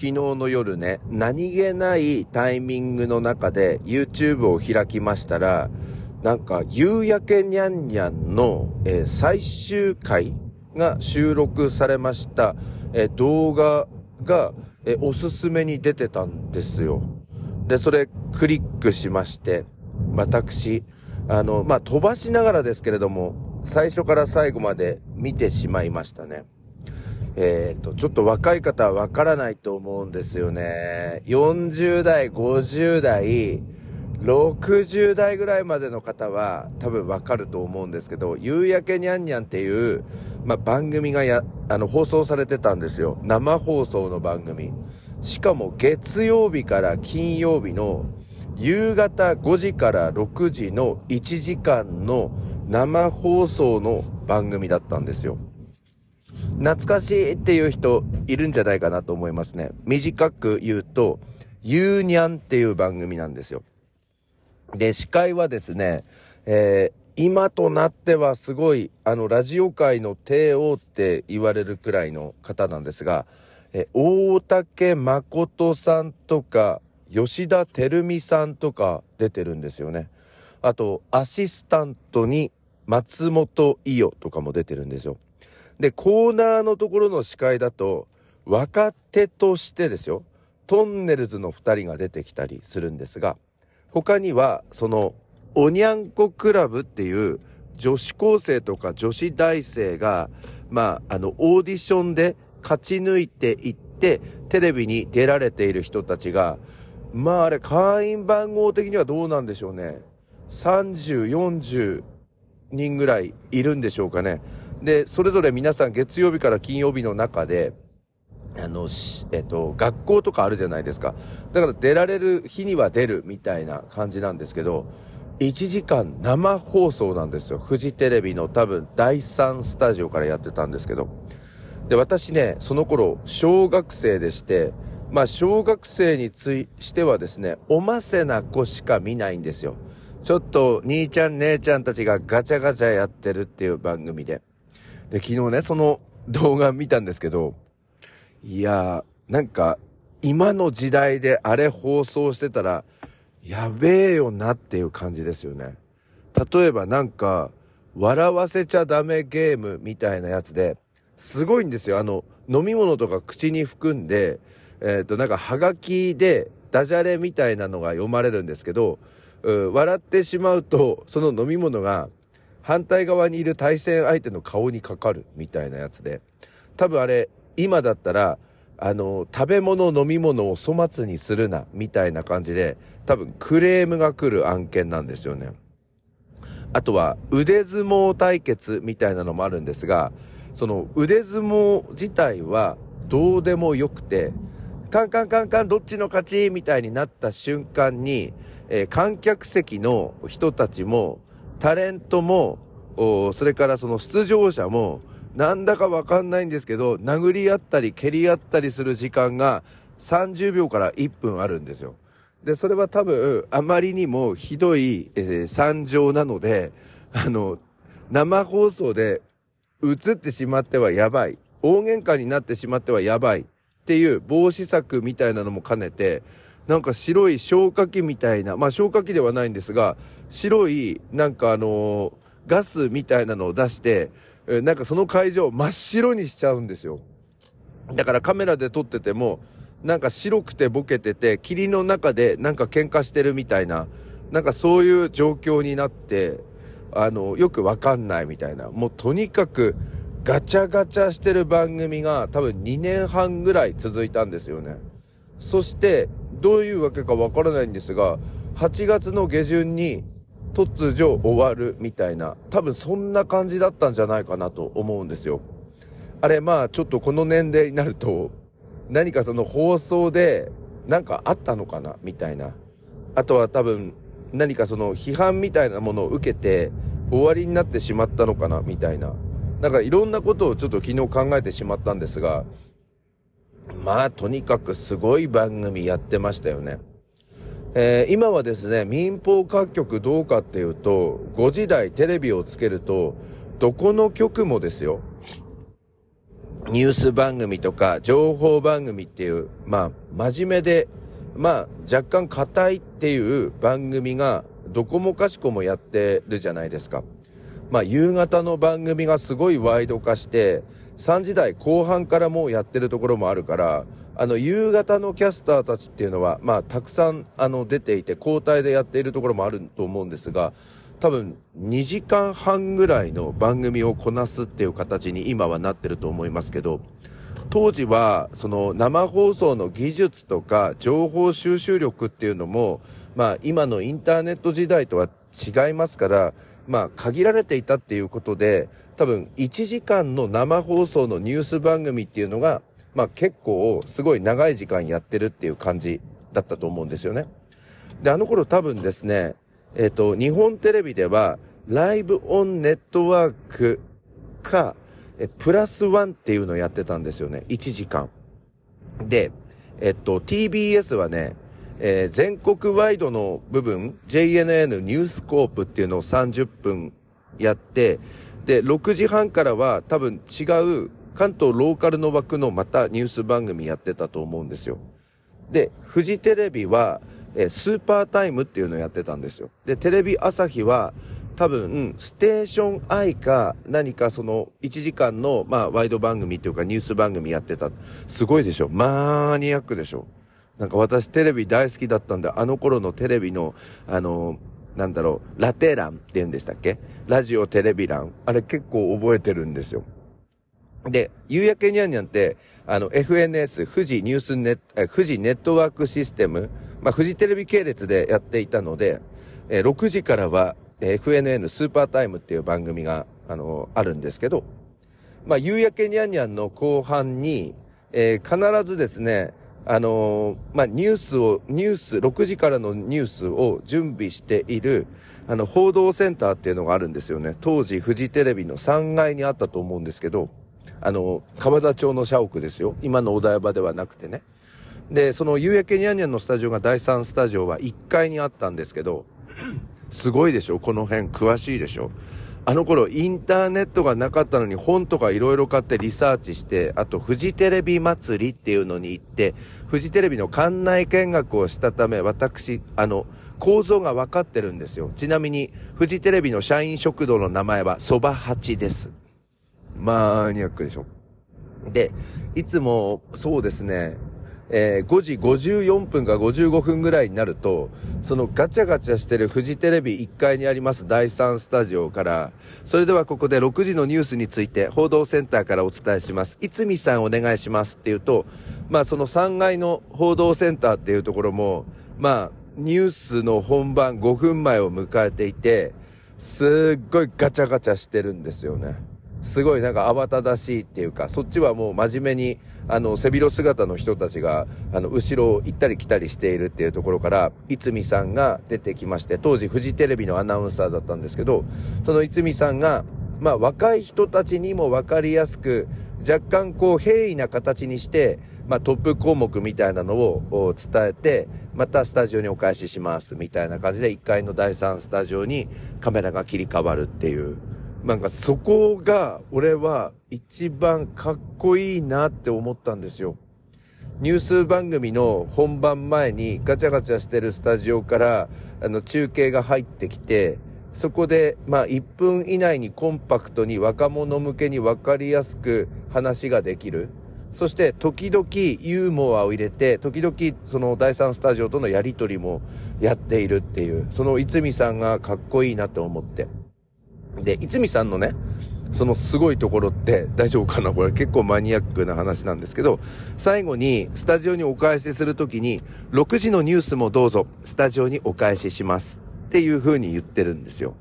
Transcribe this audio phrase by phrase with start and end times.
[0.00, 5.68] 昨日の夜ね、何気ないタイミングの中で YouTube を開きましたら、
[6.22, 10.32] なんか、夕焼けにゃんにゃんの、えー、最終回
[10.74, 12.56] が収録されました、
[12.94, 13.88] えー、動画
[14.22, 14.54] が、
[14.86, 17.02] えー、おすすめに出てたんですよ。
[17.66, 19.66] で、それクリックしまして、
[20.14, 20.82] 私、
[21.28, 26.46] あの、まあ、飛ばしながらですけれども、最初から最後まで見てしまいましたね。
[27.36, 31.22] えっ、ー、と、ちょっと若い方はわからないと思うんですよね。
[31.26, 33.62] 40代、50代、
[34.20, 40.04] 60代ぐらいまでの方は多分わかると思うんですけど、夕焼けにゃんにゃんっていう、
[40.44, 43.18] まあ、番組がや、あの、放送されてたんですよ。
[43.22, 44.72] 生放送の番組。
[45.22, 48.06] しかも月曜日から金曜日の
[48.56, 52.30] 夕方5時から6時の1時間の
[52.68, 55.38] 生放送の番組だったんですよ。
[56.60, 59.70] 懐かしいっていう人いるんじゃないかなと思いますね。
[59.84, 61.18] 短く言うと、
[61.62, 63.62] ゆうにゃんっていう番組なんですよ。
[64.74, 66.04] で、司会はですね、
[66.44, 73.24] えー、今となってはすごい、あの、ラジオ界の帝王って言われるくらいの方なんですが、
[73.72, 80.10] え大竹誠さんとか、吉田照美さんとか出てるんですよね。
[80.60, 82.52] あと、アシスタントに
[82.84, 85.16] 松本伊代とかも出てるんですよ。
[85.80, 88.06] で、コーナーのところの司会だと、
[88.44, 90.22] 若手としてですよ、
[90.66, 93.38] トンネルズの2人が出てきたりするんですが、
[93.90, 95.14] 他には、その、
[95.54, 97.40] おにゃんこクラブっていう
[97.76, 100.28] 女子高生とか女子大生が、
[100.68, 106.58] まあ、あの、オーディションで勝ち抜いていって、テレビに出られている人たちが、
[107.14, 110.02] まああれ、会員番号的にはどうなんでしょうね。
[110.50, 112.04] 30、40
[112.70, 114.42] 人ぐらいいるんでしょうかね。
[114.82, 117.72] で、それぞれ皆さん月曜日から金曜日の中で、
[118.58, 118.88] あの、
[119.32, 121.14] えっと、学校とかあるじゃないですか。
[121.52, 124.86] だから出られる日には出るみたいな感じなんですけど、
[125.38, 127.58] 1時間生放送なんですよ。
[127.58, 131.08] フジテレビの多分第3スタジオからやってたんですけど。
[131.88, 134.72] で、私ね、その頃、小学生でして、
[135.10, 139.76] まあ、小学生についしてはですね、おませな子しか見ないんですよ。
[140.22, 144.42] ちょっと、兄ちゃん姉ちゃんたちがガチャガチャやってるっていう番組で。
[145.10, 147.54] で、昨日ね、その動画見たんですけど、
[148.42, 149.78] いやー、なんか、
[150.22, 152.84] 今の時代であれ放送してたら、
[153.42, 155.76] やべえよなっていう感じですよね。
[156.52, 157.50] 例えばなんか、
[157.96, 160.76] 笑わせちゃダメゲームみたいなやつで、
[161.16, 161.98] すごいんですよ。
[161.98, 164.38] あの、飲み物とか口に含んで、
[164.80, 168.98] えっ、ー、と、なんか、はがきで、ダジャレみたいなのが読まれるんですけど、
[169.42, 172.08] 笑ってしまうと、その飲み物が、
[172.70, 176.20] 反対側にいる対戦相手の顔にかかるみたいなやつで、
[176.76, 178.38] 多分あれ、今だったら、
[178.78, 182.76] あの、食べ物、飲み物を粗末にするな、みたいな感じで、
[183.06, 185.50] 多分クレームが来る案件なんですよね。
[186.72, 190.12] あとは、腕相撲対決みたいなのもあるんですが、
[190.54, 192.76] その腕相撲自体は
[193.08, 194.32] どうでもよくて、
[194.92, 198.32] カンカンカンカンどっちの勝ちみたいになった瞬間に、
[198.68, 201.18] えー、観客席の人たちも、
[201.60, 202.58] タレントも、
[202.96, 205.02] それからその出場者も、
[205.36, 209.62] なんだかわかんないんですけど、殴り合ったり蹴り合ったりする時間が
[209.98, 211.94] 30秒から1分あるんですよ。
[212.42, 216.72] で、それは多分、あまりにもひどい、えー、惨状なので、
[217.12, 217.58] あの、
[218.10, 219.20] 生放送で
[219.84, 221.38] 映ってしまってはやばい。
[221.60, 223.42] 大喧嘩になってしまってはやばい。
[223.42, 223.44] っ
[223.84, 226.22] ていう防止策みたいなのも兼ねて、
[226.66, 229.96] なんか白い消火器みたいな、まあ消火器ではないんですが、
[230.28, 232.12] 白い、なんかあの、
[232.46, 234.10] ガスみたいなのを出して、
[234.46, 237.00] なんかその会場を真っ白にしちゃうんですよ。
[237.94, 239.40] だからカメラで撮ってても、
[239.82, 243.86] なんか白くてボケてて、霧の中でなんか喧嘩してるみたいな、
[244.30, 246.40] なんかそういう状況になって、
[246.92, 248.70] あの、よくわかんないみたいな。
[248.70, 249.76] もうとにかく
[250.22, 254.76] ガチャガチャしてる番組が多分2年半ぐらい続いたんですよね。
[255.38, 256.08] そして、
[256.40, 258.18] どういうわけかわからないんですが、
[258.56, 260.04] 8月の下旬に
[260.52, 265.40] 突如終わるみたいな、多分そんな感じだったんじゃないかなと思うんですよ。
[266.20, 268.30] あれ、まあちょっとこの年齢になると、
[268.88, 270.50] 何かその放送で
[270.88, 272.54] なんかあったのかなみたいな。
[273.14, 273.92] あとは多分
[274.32, 276.70] 何かその批判みたいなものを受けて
[277.10, 279.14] 終わりになってしまったのかなみたいな。
[279.60, 282.44] なんかいろんなことをちょっと昨日考えてしまったんですが、
[283.74, 286.78] まあとにかくすごい番組やってましたよね。
[287.74, 293.14] えー、今はですね、民放各局どうかっていうと、5時台テレビをつけると、
[293.60, 295.00] どこの局もですよ。
[296.68, 300.88] ニュース番組とか情報番組っていう、まあ、真面目で、
[301.36, 307.02] まあ、若干硬いっていう番組がどこもかしこもやってるじゃないですか。
[307.70, 310.64] まあ、夕方の番組がすごいワイド化して、
[311.00, 313.86] 3時台後半からもうやってるところもあるから、
[314.16, 320.52] あの、夕方のキャスターたちっていうのは、まあ、たくさん、あの、出ていて、交代でやっているところもあると思うんですが、
[321.00, 326.82] 多分、2時間半ぐらいの番組をこなすっていう形に今はなってると思いますけど、
[327.48, 332.82] 当時は、その生放送の技術とか情報収集力っていうのも、
[333.16, 336.34] まあ今のインターネット時代とは違いますから、
[336.70, 342.62] まあ限られていたっていうことで、多分1時間の生放送のニュース番組っていうのが、
[342.94, 346.00] まあ結構すごい長い時間やってるっていう感じ
[346.32, 347.26] だったと思うんですよね。
[348.04, 349.34] で、あの頃多分ですね、
[349.74, 353.80] えっ、ー、と、日本テレビでは、ライブオンネットワーク
[354.44, 354.76] か、
[355.18, 357.44] えプラスワンっていうのをやってたんですよね。
[357.48, 358.10] 1時間。
[359.00, 359.32] で、
[359.80, 361.34] えっと、TBS はね、
[361.82, 366.92] えー、全国ワイドの部分、JNN ニュースコープっていうのを30分
[367.38, 367.98] やって、
[368.44, 374.78] で、6時半からは多分違う関東ローカルの枠のまたニュース番組やってたと思うんですよ。
[375.50, 377.00] で、フジテレビは、
[377.34, 379.50] えー、スーパータイムっていうのをやってたんですよ。
[379.64, 380.92] で、テレビ朝日は、
[381.36, 387.70] 多分、ステーションアイか何かその1時間の、まあ、ワイド番組っていうかニュース番組やってた。
[388.06, 388.68] すごいでしょ？
[388.68, 390.06] マニアックでしょ？
[390.60, 393.54] なんか私テレビ大好きだったんで、あの頃のテレビの、
[393.88, 394.38] あの、
[394.76, 396.78] なんだろう、ラテ欄って言うんでしたっけ？
[397.08, 398.12] ラジオテレビ欄。
[398.26, 399.84] あれ結構覚えてるんですよ。
[400.84, 402.36] で、夕焼けにゃんにゃんって、
[402.66, 406.50] あの、FNS、富士ニュースネット、富士ネットワークシステム、
[406.82, 409.00] まあ、富士テレビ系列でやっていたので、
[409.48, 414.44] え、6時からは、FNN スーパータイムっていう番組が、あの、あるんですけど、
[415.26, 417.54] まあ、夕焼けにゃんにゃんの後半に、
[417.92, 419.34] えー、必ずですね、
[419.66, 424.86] あのー、まあ、ニュースを、ニュース、6時からのニュースを準備している、
[425.28, 427.36] あの、報道センターっていうのがあるんですよね。
[427.40, 430.28] 当時、フジテレビの3階にあったと思うんですけど、
[430.80, 432.74] あの、川田町の社屋ですよ。
[432.82, 434.22] 今のお台場ではなくてね。
[434.90, 439.04] で、その夕焼けにゃんにゃんのスタジオが第3スタジオは1階にあったんですけど、
[439.90, 440.58] すごいでしょ？
[440.58, 441.90] この辺詳しいでしょ？
[442.50, 449.36] あの頃インターネットがなかったのに本とかいろいろ買ってリサーチして、あとフジテレビ祭りっていうのに行って、
[449.68, 453.06] フジテレビの館内見学をしたため、私、あの、
[453.38, 454.90] 構造が分かってるんですよ。
[454.96, 458.90] ちなみに、フジテレビの社員食堂の名前はそば八です。
[459.76, 460.86] マニアックでしょ。
[461.72, 461.92] で、
[462.34, 463.96] いつも、そうですね、
[464.52, 467.70] えー、5時54分か55分ぐらいになると、
[468.02, 472.32] そのガチャガチャしてるフジテレビ1階にあります第3スタジオから、
[472.64, 476.36] それではここで6時のニュースについて報道センターからお伝えします。
[476.40, 478.26] いつみさんお願いしますっていうと、
[478.68, 481.64] まあその3階の報道センターっていうところも、
[481.98, 485.72] まあニュースの本番5分前を迎えていて、
[486.18, 488.89] すっごいガチャガチャしてるんですよね。
[489.22, 492.38] すごいなんか慌ただしいっていうか、そっちはもう真面目に、
[492.68, 501.44] あの、背広姿の人たちが、あの、後ろを行ったり来たりしているっていうところから、いつみさんが出てきまして、当時フジテレビのアナウンサーだったんですけど、
[501.82, 502.84] そのいつみさんが、
[503.20, 505.68] まあ、若い人たちにも分かりやすく、
[506.00, 515.48] 若干こう、平易な形にして、まあ、トップ項目みたいなのを伝えて、またスタジオにお返しします、みたいな感じで、1階の第3スタジオに
[515.80, 517.36] カメラが切り替わるっていう、
[517.84, 523.16] なんかそこが俺は一番かっこいいなって思ったんですよ。
[524.00, 528.28] ニュース番組の本番前にガチャガチャしてるスタジオから
[528.62, 530.38] あの中継が入ってきて、
[530.72, 536.90] そこでまあ1分以内にコンパクトに若者向けにわかりやすく話ができる。
[537.32, 542.42] そして時々ユーモアを入れて、時々その第3スタジオとのやりとりも
[542.80, 546.26] やっているっていう、そのいつみさんがかっこいいなと思って。
[547.16, 548.14] で、いつみさんのね、
[548.72, 550.72] そのすごいところって大丈夫かな？
[550.72, 552.78] これ結構マニアックな話なんですけど、
[553.18, 560.76] 最後にスタジオにお返しするときに、6時のニュースもどうぞ、スタジオにお返ししますっていう風に言ってるんですよ。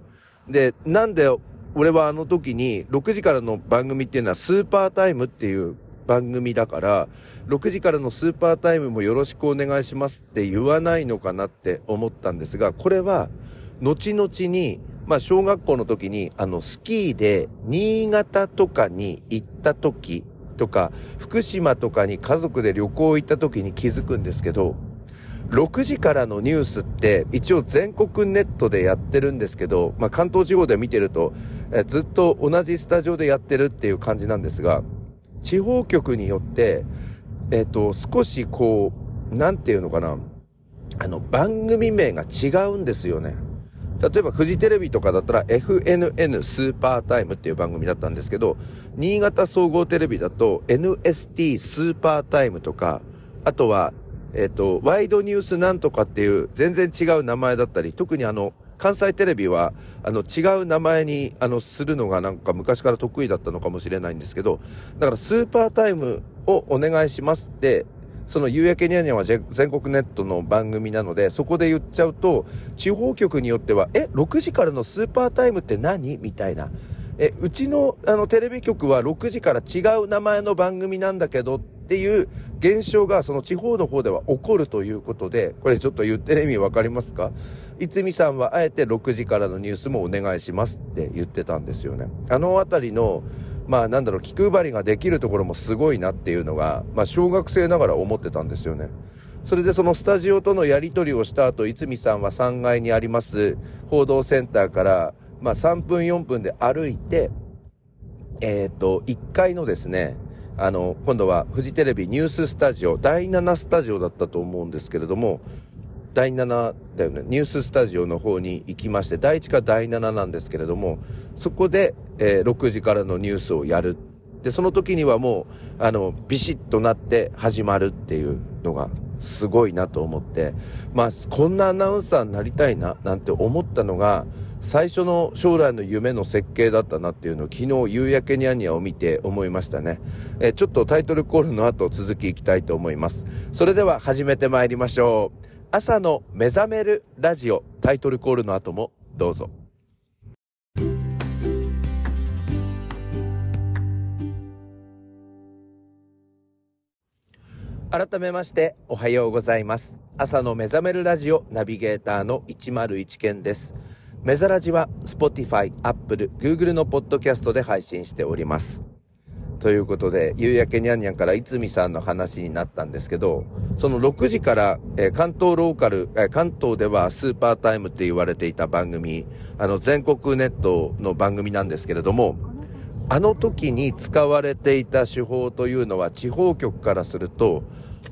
[0.47, 1.29] で、なんで
[1.75, 7.07] 俺はあの時に6時からの番組っていうのはスーパータイムっていう番組だから、
[7.47, 13.29] 6時からのスーパータイムもよろしくお願いしますって言わないのかなって思ったんですが、これは
[13.81, 20.23] 後々にまあ、小学校の時に、あの、スキーで、新潟とかに行った時
[20.55, 24.75] とか、福島とかに家族で旅行行った時に気づくんですけど、
[25.49, 31.33] 6時からのニュースって一応全国ネットでやってるんですけど、まあ、関東地方で見てると、
[31.71, 34.83] えずっと同じスタジオでやってるっていう感じなんですが、
[35.41, 36.85] 地方局によって、
[37.49, 38.93] えっ、と、少しこ
[39.31, 40.19] う、なんていうのかな、
[40.99, 43.48] あの、番組名が違うんですよね。
[44.01, 48.55] 例えば、フジテレビとかだったら FNN スーパータイムっていう番組だったんですけど、
[48.95, 53.01] 新潟総合テレビだと NST スーパータイムとか、
[53.43, 53.93] あとは、
[54.33, 64.59] えっ、と、ワイドニュースなんとかっていう全然違う名前だったり、特にあの、関西テレビは、あの、違う名前に、あの、するのがなんか昔から得意だったのかもしれないんですけど、
[64.97, 67.85] だからスーパータイムをお願いしますって、
[68.29, 72.45] その夕焼けにゃにゃは全国ネットの番組なので、そこで言っちゃうと、
[72.77, 76.17] 地方局によっては、え、6時からのスーパータイムって何？
[76.19, 76.69] みたいな。
[77.17, 81.59] え、うちの、あの、テレビ局は6時から違う名前の番組なんだけど、っ
[81.89, 87.31] ていう現象がその地方の方では起こるということで、これちょっと言ってる意味わかりますか？
[87.79, 92.05] いつみさんはあえて6時からのニュースもお願いしますって言ってたんですよね。
[92.29, 93.23] あのあたりの、
[93.69, 98.89] まあなんだろう、気配りができるところもすごいなっていうのが、まあ小学生ながら思ってたんですよね。
[99.43, 103.57] それでそのスタジオとのやり取りをした後、いつみさんは3階にあります
[103.87, 107.29] 報道センターから、まあ3分4分で歩いて、
[108.41, 110.17] えっ、ー、と、1階のですね、
[110.57, 115.41] あの、今度はフジテレビニューススタジオ、第7スタジオだったと思うんですけれども、
[116.19, 120.99] 第7だよね、ニューススタジオの方に行きまして、第1か第7なんですけれども、
[121.37, 123.95] そこで、えー、6時からのニュースをやる。
[124.43, 125.47] で、その時にはも
[125.79, 128.89] う、あの、ビシッとなって始まるっていうのが、
[129.21, 130.53] すごいなと思って、
[130.93, 134.25] まあ、こんなアナウンサーになりたいな、なんて思ったのが、
[134.59, 140.01] 最初の将来の夢の設計だったなっていうのを昨日夕焼けにゃにゃを見て思いましたね。
[140.41, 143.25] えちょっとタイトルコールの後続きいきたいと思います。
[143.53, 145.48] それでは始めてまいりましょう。
[145.71, 149.51] 朝の目覚めるラジオタイトルコールの後もどうぞ。
[157.91, 159.99] 改めましておはようございます。
[160.17, 163.75] 朝の目覚めるラジオナビゲーターの101健です。
[164.23, 168.88] メザラジは Spotify、Apple、Google のポッドキャストで配信しております。
[169.59, 173.45] ということで、夕焼けにゃんにゃんからいつみさんの話になったんですけど、
[173.77, 179.25] その6時から、えー、関東ローカル、えー、関東ではスーパータイムって言われていた番組、
[179.57, 182.37] あの全国ネットの番組なんですけれども、
[183.09, 187.63] あの時に使われていた手法というのは地方局からすると、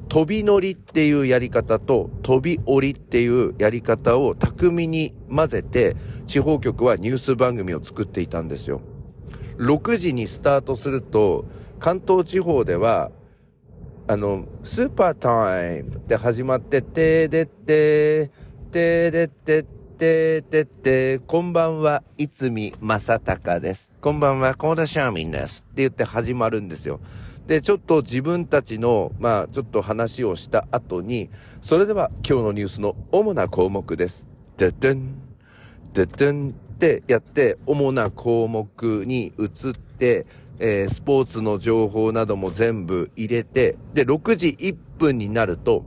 [0.09, 8.81] 飛び乗りっていうやり方と飛び降りっていうやり方を巧みに混ぜて地方局はニュース番組を作っていたんですよ。
[9.57, 11.45] 6時にスタートすると
[11.79, 13.11] 関東地方では
[14.09, 18.31] あの、スーパータイムって始まって、てでって、
[18.71, 19.63] てでってっ
[19.97, 23.97] てでって、こんばんは、いつみまさたかです。
[23.99, 25.67] こんばんは、コーダシャーミンです。
[25.69, 27.01] って言って始まるんですよ。
[27.47, 31.29] で、ちょっと自分たちの、まあ、ちょっと話をした後に、
[31.61, 34.25] それでは今日のニュースの主な項目です。
[34.55, 35.17] ででん、
[35.91, 40.27] ででんってやって、主な項目に移って、
[40.59, 45.83] えー、スポーツの情報なども全部入れて、で、6時1分になると、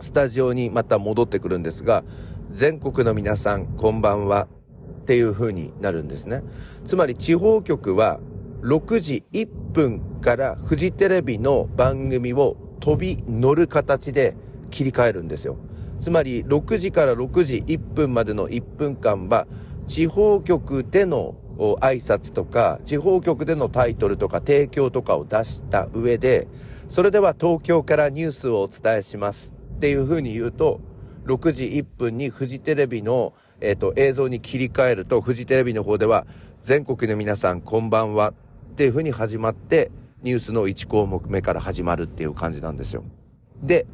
[0.00, 2.04] スタジオにまた戻ってくるんですが、
[2.50, 4.46] 全国の皆さん、こんばんは。
[4.46, 6.42] っていう風になるんですね。
[6.84, 8.18] つまり地方局は
[8.62, 14.36] 6時1分からフジテレビの番組を飛び乗る形で
[14.70, 15.58] 切り替えるんですよ。
[16.00, 19.46] つまり6時から6時1分までの1分間は
[19.86, 21.36] 地方局での
[21.80, 26.48] 挨拶とか地方局でのタイトルとか提供とかを出した上で
[26.88, 30.80] それでは東京からニュースをお伝えしますっていう風に言うと
[31.24, 36.26] 6時1分にフジテレビの、えっ、と映像に切り替えるとフジテレビの方では
[36.60, 38.32] 全国の皆さんこんばんは
[38.76, 39.90] っていう風に始まって、
[40.22, 43.04] ニュースの1項目目から始まるっていう感じなんですよ。
[43.62, 43.86] で、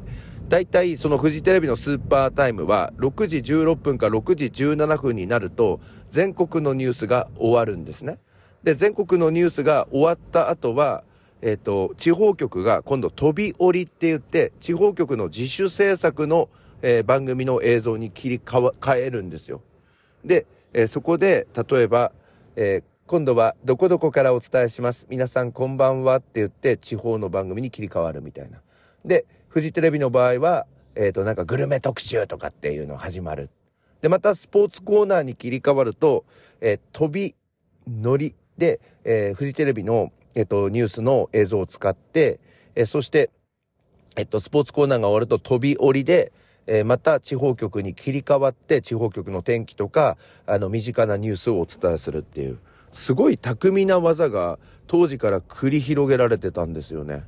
[0.53, 5.79] 大体そのフジテレビのスーパータイムは6時16分か6時17分になると
[6.11, 8.19] 全国のニュースが終わるんですね。
[8.61, 11.05] で、全国のニュースが終わった後は、
[11.41, 16.49] えっ、ー、と、地方局が今度飛び降りって言って、地方局の自主制作の、
[16.83, 19.59] えー、番組の映像に切り替えるんですよ。
[20.23, 22.11] で、えー、そこで、例えば、
[22.55, 25.07] え今度はどこどこからお伝えします。
[25.09, 28.61] 皆さんこんばんはって言って地方の番組に切り替わるみたいな。
[29.03, 33.51] で、フジテレビの場合は、えっ、ー、と、なんかグルメ特集とかっていうの始まる。
[34.01, 36.25] で、またスポーツコーナーに切り替わると、
[36.59, 37.35] えー、飛び
[37.87, 42.39] 乗りで、えー、フジテレビの、えっ、と、ニュースの映像を使って、
[42.73, 43.29] えそして、
[44.15, 46.31] えっと、スポーツコーナーが終わると飛び降りで、
[46.65, 50.17] えー、また地方局に切り替わって地方局の天気とか、
[50.47, 52.57] あの、身近なニュースをお伝えするっていう。
[52.91, 54.57] すごい巧みな技が
[54.87, 57.23] 当時から繰り広げられてたんですよね。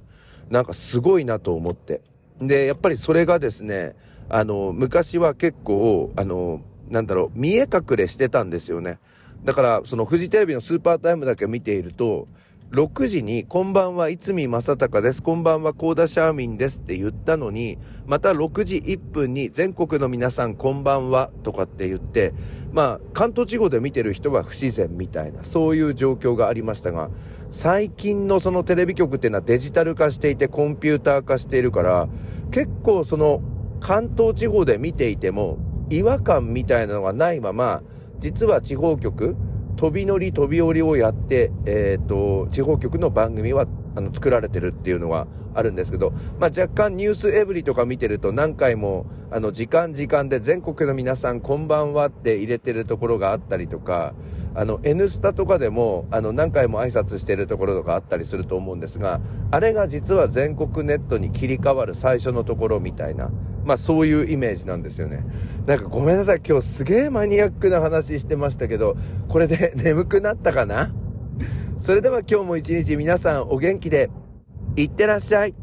[0.50, 2.02] なんかすごいなと思って。
[2.42, 3.96] で、やっぱりそれがですね、
[4.30, 9.00] あの、昔は結構、あの、なんだろう、見え隠れしてたんですよね。
[9.44, 12.28] だから、そのフジテレビのスーパータイムだけ見ていると、
[12.76, 15.24] 6時に、こんばんは、いつみまさたかです。
[15.24, 22.34] こんばんは、コーダシャーミンですって言ったのに、また6時1分に、全国の皆さん、こんばんは、とかって言って、
[22.74, 27.12] まあ、関東地方で見てる人は不自然みたいな、そういう状況がありましたが、
[27.50, 32.10] 最近のそのテレビ局っていうのはデジタル化していて、コンピューター化しているから、
[32.52, 33.42] 結構その、
[33.80, 37.84] 関東地方で見ていても、違和感みたいなのがないまま、
[38.20, 39.38] 実は地方局、
[39.76, 54.14] 飛び乗り飛び降りをやって、えっ、ー、と、地方局の番組は、あの、作られてるっていうのがあるんですけど、まあ、若干ニュースエブリとか見てると何回も、あの、時間時間で全国の皆さんこんばんはって入れてるところがあったりとか、
[54.58, 59.20] あの、N スタとかでも、あの、何回も挨拶してるところとかあったりすると思うんですが、
[59.52, 63.30] あれが実は全国ネットに切り替わる最初のところみたいな、
[63.66, 65.26] まあそういうイメージなんですよね。
[65.66, 68.96] なんかごめんなさい、今日すげえマニアックな話してましたけど、
[69.28, 70.94] これで 眠くなったかな？
[71.80, 74.10] それでは今日も一日皆さんお元気で、
[74.76, 75.56] いってらっしゃい。